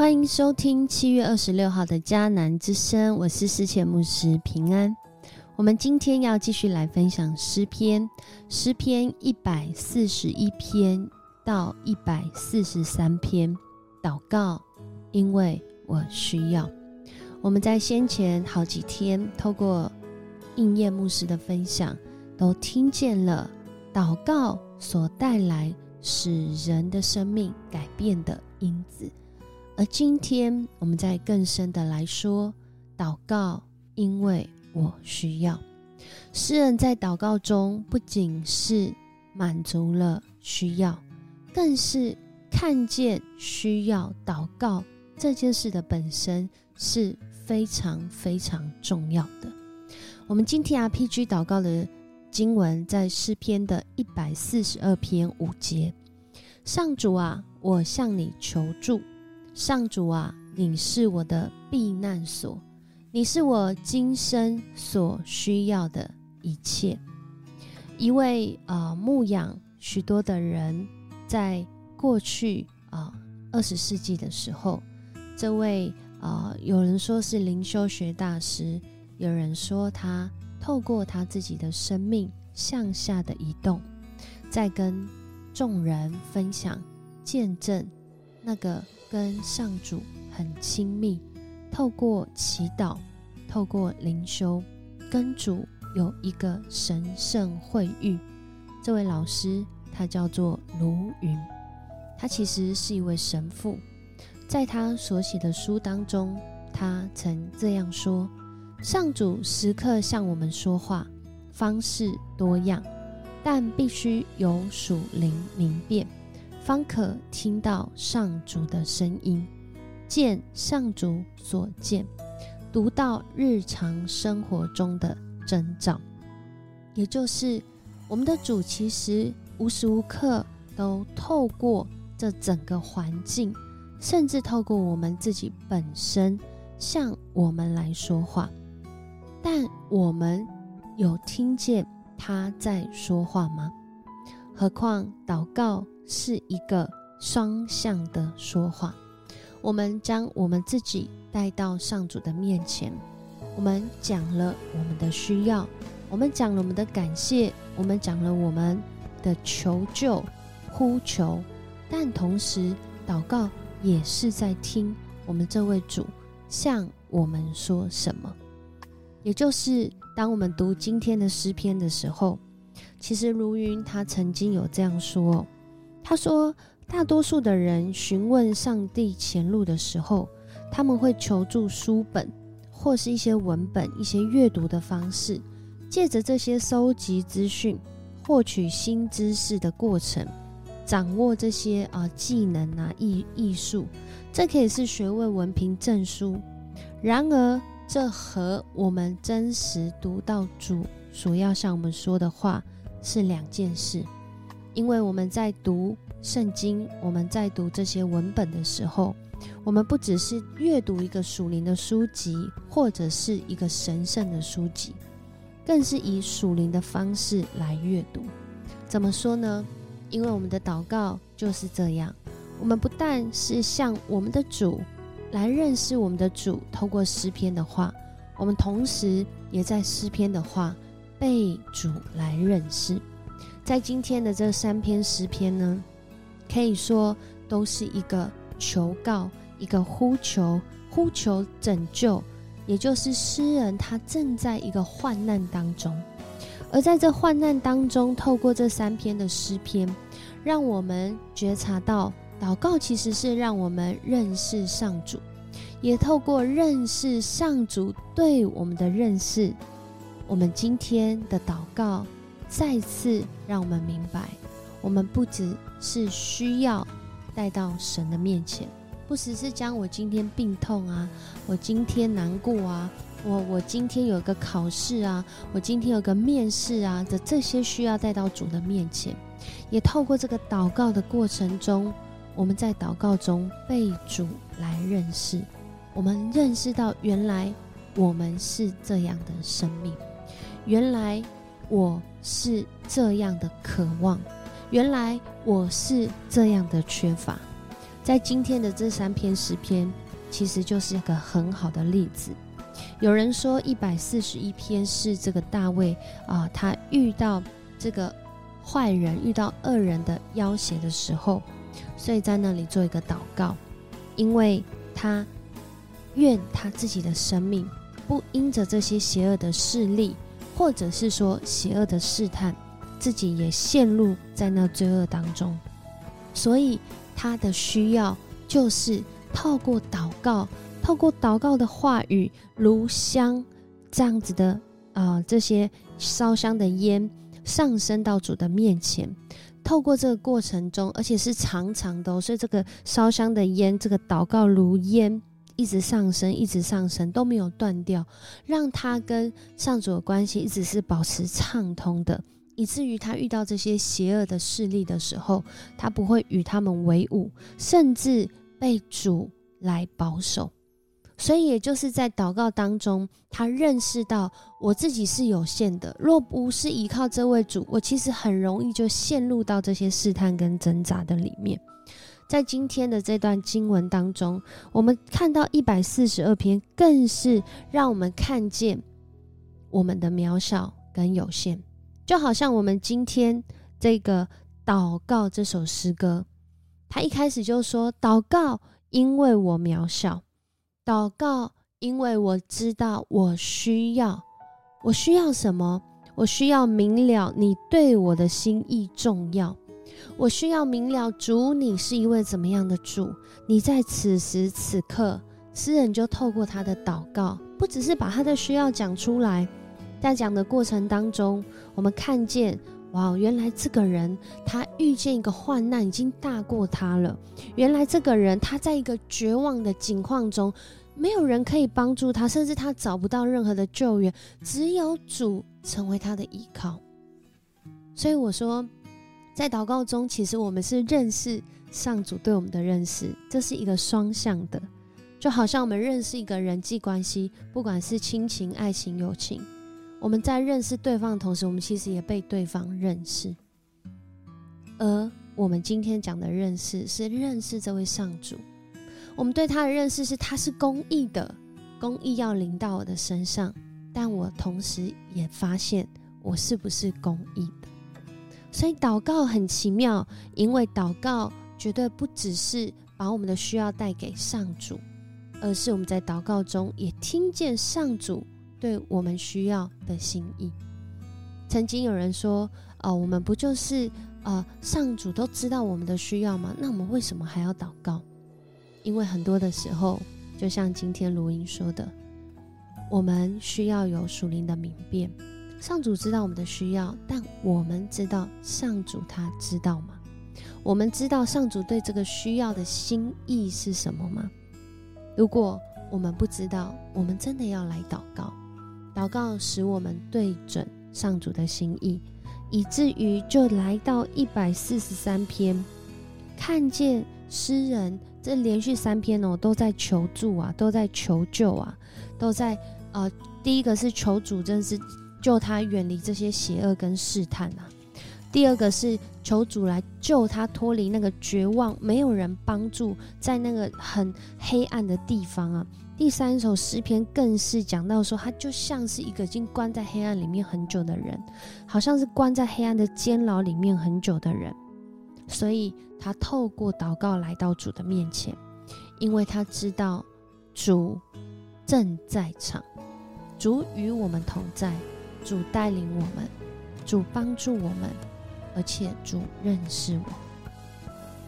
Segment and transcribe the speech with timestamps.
[0.00, 4.96] 欢迎收听七月二十六号的迦南之声，我是思前牧师平安。
[5.56, 8.08] 我们今天要继续来分享诗篇，
[8.48, 11.06] 诗篇一百四十一篇
[11.44, 13.54] 到一百四十三篇。
[14.02, 14.58] 祷告，
[15.12, 16.66] 因为我需要。
[17.42, 19.92] 我们在先前好几天透过
[20.56, 21.94] 应验牧师的分享，
[22.38, 23.50] 都听见了
[23.92, 29.06] 祷告所带来使人的生命改变的因子。
[29.80, 32.52] 而今天，我们在更深的来说，
[32.98, 33.62] 祷告，
[33.94, 35.58] 因为我需要。
[36.34, 38.92] 诗人在祷告中，不仅是
[39.32, 41.02] 满足了需要，
[41.54, 42.14] 更是
[42.50, 44.84] 看见需要祷告
[45.16, 49.50] 这件事的本身是非常非常重要的。
[50.26, 51.88] 我们今天 RPG 祷告的
[52.30, 55.90] 经文在诗篇的一百四十二篇五节，
[56.66, 59.00] 上主啊，我向你求助。
[59.52, 62.58] 上主啊，你是我的避难所，
[63.10, 66.08] 你是我今生所需要的
[66.40, 66.98] 一切。
[67.98, 70.86] 一位啊牧养许多的人，
[71.26, 73.12] 在过去啊
[73.52, 74.80] 二十世纪的时候，
[75.36, 78.80] 这位啊有人说是灵修学大师，
[79.18, 83.82] 有人说他透过他自己的生命向下的移动，
[84.48, 85.06] 在跟
[85.52, 86.80] 众人分享
[87.24, 87.86] 见证
[88.42, 88.82] 那个。
[89.10, 91.20] 跟上主很亲密，
[91.70, 92.96] 透过祈祷，
[93.48, 94.62] 透过灵修，
[95.10, 95.66] 跟主
[95.96, 98.16] 有一个神圣会遇。
[98.84, 101.36] 这位老师他叫做卢云，
[102.16, 103.76] 他其实是一位神父。
[104.46, 106.36] 在他所写的书当中，
[106.72, 108.28] 他曾这样说：
[108.80, 111.04] 上主时刻向我们说话，
[111.50, 112.80] 方式多样，
[113.42, 116.06] 但必须有属灵明辨。
[116.60, 119.46] 方可听到上主的声音，
[120.06, 122.06] 见上主所见，
[122.70, 125.16] 读到日常生活中的
[125.46, 126.00] 征兆，
[126.94, 127.60] 也就是
[128.08, 130.44] 我们的主其实无时无刻
[130.76, 133.54] 都透过这整个环境，
[133.98, 136.38] 甚至透过我们自己本身
[136.78, 138.50] 向我们来说话，
[139.42, 140.46] 但我们
[140.96, 141.86] 有听见
[142.18, 143.72] 他在说话吗？
[144.60, 145.86] 何况祷告。
[146.06, 146.86] 是一个
[147.18, 148.94] 双向的说话。
[149.62, 152.92] 我们将我们自己带到上主的面前，
[153.56, 155.66] 我们讲了我们的需要，
[156.10, 158.82] 我们讲了我们的感谢，我们讲了我们
[159.22, 160.22] 的求救、
[160.72, 161.40] 呼求，
[161.88, 162.74] 但同时
[163.06, 163.48] 祷告
[163.82, 164.94] 也是在听
[165.26, 166.04] 我们这位主
[166.48, 168.34] 向我们说什么。
[169.22, 172.36] 也就是当我们读今天的诗篇的时候，
[172.98, 175.46] 其实如云他曾经有这样说。
[176.02, 176.54] 他说
[176.88, 180.28] ：“大多数的人询问上帝前路的时候，
[180.72, 182.28] 他们会求助书本，
[182.70, 185.40] 或是一些文本、一些阅读的方式，
[185.88, 187.78] 借着这些收集资讯、
[188.26, 190.26] 获取新知识的过程，
[190.84, 193.86] 掌握这些啊技能啊艺艺术，
[194.32, 196.40] 这可以是学位、文凭、证书。
[197.02, 202.62] 然而，这和我们真实读到主所要向我们说的话
[203.02, 204.04] 是两件事。”
[204.74, 209.14] 因为我们在读圣经，我们在读这些文本的时候，
[209.64, 214.94] 我们不只是阅读一个属灵的书籍，或者是一个神圣的书籍，
[215.66, 218.22] 更是以属灵的方式来阅读。
[218.86, 219.64] 怎么说呢？
[220.08, 222.14] 因为我们的祷告就是这样，
[222.60, 224.80] 我们不但是向我们的主
[225.32, 227.92] 来认识我们的主，透过诗篇的话，
[228.36, 230.74] 我们同时也在诗篇的话
[231.20, 232.98] 被主来认识。
[233.62, 235.84] 在今天的这三篇诗篇呢，
[236.52, 237.14] 可以说
[237.48, 238.28] 都是一个
[238.58, 242.20] 求告、一个呼求、呼求拯救，
[242.66, 245.96] 也就是诗人他正在一个患难当中，
[246.72, 249.88] 而在这患难当中，透过这三篇的诗篇，
[250.42, 255.18] 让我们觉察到祷告其实是让我们认识上主，
[255.80, 259.54] 也透过认识上主对我们的认识，
[260.30, 262.06] 我们今天的祷告。
[262.48, 264.28] 再次让我们明白，
[264.80, 266.84] 我们不只是需要
[267.32, 268.66] 带到神的面前，
[269.06, 271.08] 不只是将我今天病痛啊，
[271.46, 272.90] 我今天难过啊，
[273.24, 279.14] 我我今天有个考试啊，我今天有个面试啊的这些需要带到主的面前，
[279.70, 281.92] 也透过这个祷告的过程中，
[282.34, 284.26] 我们在祷告中被主
[284.58, 285.40] 来认识，
[285.94, 287.54] 我们认识到原来
[287.94, 289.94] 我们是这样的生命，
[290.70, 291.20] 原来。
[291.68, 294.18] 我是这样的渴望，
[294.72, 297.38] 原来我是这样的缺乏，
[298.02, 299.88] 在今天的这三篇诗篇，
[300.32, 302.32] 其实就是一个很好的例子。
[302.98, 305.96] 有人说一百四十一篇是这个大卫
[306.26, 307.40] 啊，他遇到
[307.78, 308.12] 这个
[308.64, 311.40] 坏人、遇到恶人的要挟的时候，
[311.96, 313.56] 所以在那里做一个祷告，
[314.16, 314.60] 因为
[314.92, 315.24] 他
[316.16, 317.64] 愿他自己的生命
[318.08, 320.16] 不因着这些邪恶的势力，
[320.60, 322.54] 或者是说邪恶的试探，
[322.98, 325.58] 自己也陷入在那罪恶当中，
[326.34, 326.78] 所以
[327.16, 328.14] 他的需要
[328.46, 329.02] 就是
[329.32, 330.46] 透过祷告。
[330.82, 333.42] 透过祷告的话语，如香
[333.90, 334.60] 这样子的
[334.92, 337.08] 啊，这些烧香的烟
[337.42, 339.08] 上升到主的面前。
[339.64, 345.22] 透过这个过程中，而且是长长的，所以这个烧香的烟，这个祷告如烟，
[345.60, 348.02] 一直上升，一直上升，都没有断掉，
[348.46, 352.18] 让他跟上主的关系一直是保持畅通的，
[352.56, 355.44] 以至于他遇到这些邪恶的势力的时候，
[355.76, 358.26] 他不会与他们为伍，甚至
[358.58, 359.30] 被主
[359.60, 360.50] 来保守。
[361.18, 365.94] 所以，也就是在祷告当中，他认识到我自己是有限的。
[365.98, 371.60] 若不是依靠这位主，我其实很容易就陷入到这些试探跟挣扎的里面。
[372.30, 374.40] 在今天的这段经文当中，
[374.70, 377.42] 我们看到一百四十二篇，更是
[377.72, 378.80] 让我们看见
[379.68, 381.60] 我们的渺小跟有限。
[382.06, 383.42] 就好像我们今天
[383.80, 384.28] 这个
[384.64, 386.24] 祷告这首诗歌，
[386.88, 388.60] 他一开始就说：“祷告，
[388.90, 390.22] 因为我渺小。”
[390.86, 391.50] 祷告，
[391.80, 394.22] 因为我知道我需要，
[394.84, 395.82] 我需要什么？
[396.14, 399.56] 我需要明了你对我的心意重要。
[400.16, 403.12] 我需要明了主，你是一位怎么样的主？
[403.46, 405.20] 你在此时此刻，
[405.54, 409.46] 诗人就透过他的祷告，不只是把他的需要讲出来，
[410.00, 411.44] 在讲的过程当中，
[411.74, 412.58] 我们看见。
[412.92, 417.16] 哇，原来这个人他遇见一个患难已经大过他了。
[417.54, 420.52] 原来这个人他在一个绝望的境况中，
[420.96, 424.12] 没有人可以帮助他，甚至他找不到任何的救援，
[424.42, 426.80] 只有主成为他的依靠。
[427.94, 428.68] 所以我说，
[429.34, 434.60] 在祷告中，其实我们是认识上主对我们的认识，这是一个双向的，
[435.18, 439.42] 就好像我们认识一个人际关系，不管是亲情、爱情、友情。
[439.98, 443.34] 我们在认识对方的同时，我们其实也被对方认识。
[444.78, 448.36] 而我们今天讲的认识，是认识这位上主。
[449.16, 451.34] 我们对他的认识是，他是公义的，
[451.78, 453.54] 公义要临到我的身上。
[453.92, 455.86] 但我同时也发现，
[456.22, 457.68] 我是不是公义的？
[458.52, 464.78] 所以祷告很奇妙，因为祷告绝对不只是把我们的需要带给上主，
[465.40, 468.26] 而是我们在祷告中也听见上主。
[468.58, 470.52] 对我们需要的心意。
[471.48, 472.46] 曾经有人说
[472.84, 473.90] ：“哦，我们不就是
[474.22, 476.54] 呃，上主都知道我们的需要吗？
[476.58, 478.02] 那我们为什么还要祷告？
[478.82, 479.98] 因为很多的时候，
[480.36, 481.90] 就像今天录音说的，
[482.90, 485.10] 我们需要有属灵的明辨。
[485.60, 489.94] 上主知道我们的需要，但我们知道上主他知道吗？
[490.62, 494.28] 我们知道上主对这个需要的心意是什么吗？
[495.16, 498.32] 如果我们不知道，我们真的要来祷告。”
[498.92, 502.00] 祷告使我们对准上主的心意，
[502.50, 505.64] 以至于就来到一百四十三篇，
[506.36, 511.78] 看见诗人这连续三篇哦，都在求助啊，都在求救啊，
[512.18, 512.58] 都在
[512.92, 513.10] 呃，
[513.44, 514.78] 第一个是求主，真是
[515.20, 517.68] 救他远离这些邪恶跟试探啊；
[518.32, 525.66] 第二个是求主来救他脱离那个绝望，没有人帮助，在那个很黑暗的地方啊。
[525.96, 531.22] 第三首诗篇更是讲到说，他就像是一个已经关在黑暗里面很久的人，
[531.66, 534.54] 好像是关在黑暗的监牢里面很久的人，
[535.28, 538.34] 所以他透过祷告来到主的面前，
[538.98, 540.02] 因为他知道
[540.54, 540.98] 主
[541.66, 542.64] 正在场，
[543.38, 544.72] 主与我们同在，
[545.24, 546.28] 主带领我们，
[546.84, 547.90] 主帮助我们，
[548.54, 550.12] 而且主认识我，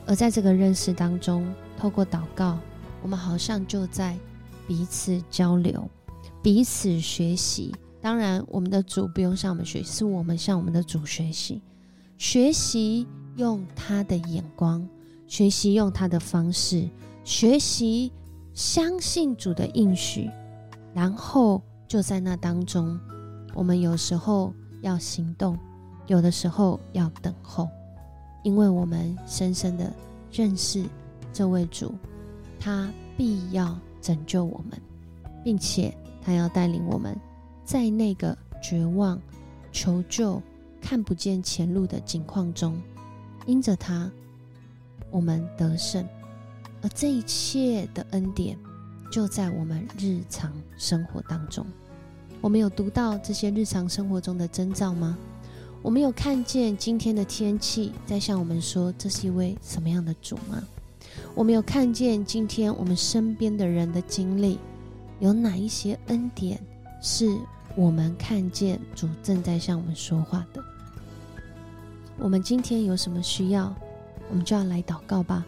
[0.06, 1.46] 而在这个认识当中，
[1.78, 2.58] 透过祷告，
[3.02, 4.16] 我们好像就在。
[4.64, 5.90] 彼此交流，
[6.40, 7.74] 彼此学习。
[8.00, 11.60] 当然，我们的主不用向我们学习，是我们向我们的主学习。
[12.16, 13.06] 学习
[13.36, 14.88] 用他的眼光，
[15.26, 16.88] 学习用他的方式，
[17.24, 18.12] 学习
[18.54, 20.30] 相信主的应许。
[20.94, 22.98] 然后就在那当中，
[23.54, 25.58] 我们有时候要行动，
[26.06, 27.68] 有的时候要等候，
[28.42, 29.92] 因为我们深深的
[30.32, 30.84] 认识
[31.32, 31.94] 这位主，
[32.58, 33.78] 他必要。
[34.02, 34.76] 拯救我们，
[35.44, 37.16] 并且他要带领我们，
[37.64, 39.16] 在那个绝望、
[39.70, 40.42] 求救、
[40.80, 42.76] 看不见前路的境况中，
[43.46, 44.10] 因着他，
[45.12, 46.04] 我们得胜，
[46.82, 48.58] 而这一切的恩典
[49.08, 51.64] 就在我们日常生活当中。
[52.42, 55.16] 我们有读到这些日常生活中的征兆吗？
[55.80, 60.60] 我们有看见今天的天气在向我们说这是一位什么样的主吗？
[61.36, 64.58] 我们有看见今天我们身边的人的经历，
[65.20, 66.60] 有哪一些恩典
[67.00, 67.28] 是
[67.76, 70.60] 我们看见主正在向我们说话的？
[72.18, 73.72] 我们今天有什么需要，
[74.28, 75.46] 我们就要来祷告吧。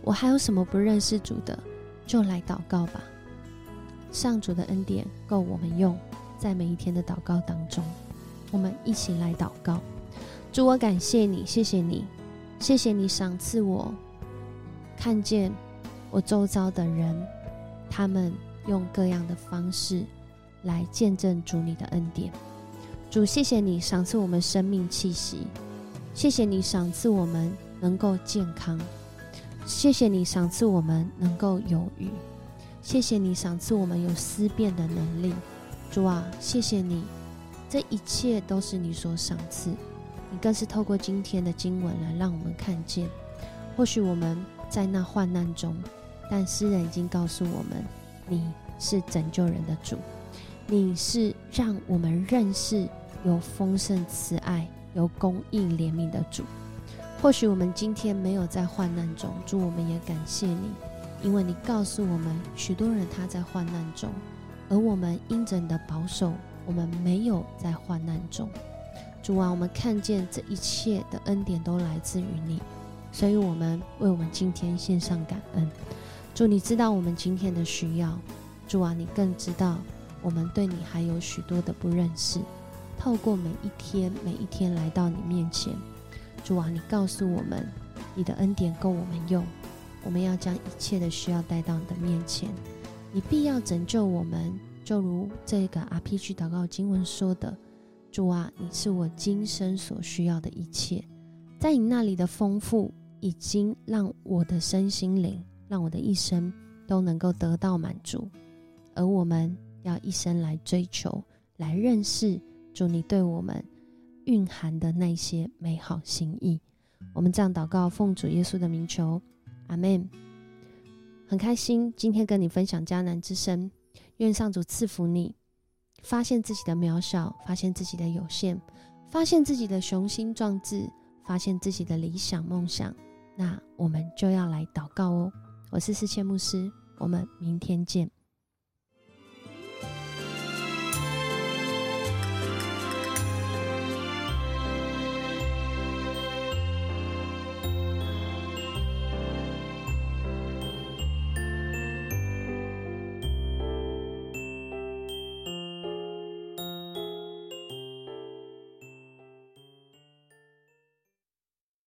[0.00, 1.58] 我还有什么不认识主的，
[2.06, 3.04] 就来祷告吧。
[4.14, 5.94] 上主的恩典够我们用。
[6.38, 7.82] 在每一天的祷告当中，
[8.50, 9.80] 我们一起来祷告。
[10.52, 12.04] 主，我感谢你，谢谢你，
[12.58, 13.92] 谢谢你赏赐我
[14.96, 15.50] 看见
[16.10, 17.26] 我周遭的人，
[17.88, 18.30] 他们
[18.66, 20.04] 用各样的方式
[20.64, 22.30] 来见证主你的恩典。
[23.10, 25.46] 主，谢谢你赏赐我们生命气息，
[26.12, 28.78] 谢谢你赏赐我们能够健康，
[29.64, 32.10] 谢谢你赏赐我们能够有余，
[32.84, 35.32] 谢谢你赏赐我们有思辨的能力。
[35.90, 37.02] 主啊，谢谢你，
[37.70, 39.70] 这一切都是你所赏赐。
[40.30, 43.08] 你更是透过今天的经文来让我们看见，
[43.74, 44.36] 或许我们
[44.68, 45.74] 在那患难中，
[46.30, 47.82] 但诗人已经告诉我们，
[48.28, 48.44] 你
[48.78, 49.96] 是拯救人的主，
[50.66, 52.86] 你是让我们认识
[53.24, 56.44] 有丰盛慈爱、有公义怜悯的主。
[57.22, 60.68] 或许我们今天没有在患难中，主，我们也感谢你，
[61.24, 64.10] 因为你告诉我们，许多人他在患难中。
[64.68, 66.32] 而我们因着你的保守，
[66.66, 68.48] 我们没有在患难中。
[69.22, 72.60] 主啊，我们看见这一切的恩典都来自于你，
[73.10, 75.66] 所以我们为我们今天献上感恩。
[76.34, 78.18] 主，你知道我们今天的需要。
[78.68, 79.78] 主啊，你更知道
[80.20, 82.38] 我们对你还有许多的不认识。
[82.98, 85.72] 透过每一天每一天来到你面前，
[86.44, 87.66] 主啊，你告诉我们，
[88.14, 89.42] 你的恩典够我们用。
[90.04, 92.48] 我们要将一切的需要带到你的面前。
[93.12, 94.52] 你必要拯救我们，
[94.84, 97.56] 就如这个 RPG 祷告经文说的
[98.10, 101.02] ：“主啊，你是我今生所需要的一切，
[101.58, 106.52] 在你那里的丰富，已经让我的身心灵，让我的一生
[106.86, 108.28] 都能够得到满足。
[108.94, 111.22] 而我们要一生来追求，
[111.56, 112.40] 来认识
[112.72, 113.64] 主你对我们
[114.26, 116.60] 蕴含的那些美好心意。
[117.12, 119.22] 我们这样祷告，奉主耶稣的名求，
[119.68, 120.08] 阿门。”
[121.26, 123.70] 很开心今天跟你分享迦南之声，
[124.18, 125.34] 愿上主赐福你，
[126.02, 128.60] 发现自己的渺小，发现自己的有限，
[129.10, 130.88] 发现自己的雄心壮志，
[131.24, 132.94] 发现自己的理想梦想。
[133.36, 135.32] 那我们就要来祷告哦。
[135.70, 138.08] 我是世谦牧师，我们明天见。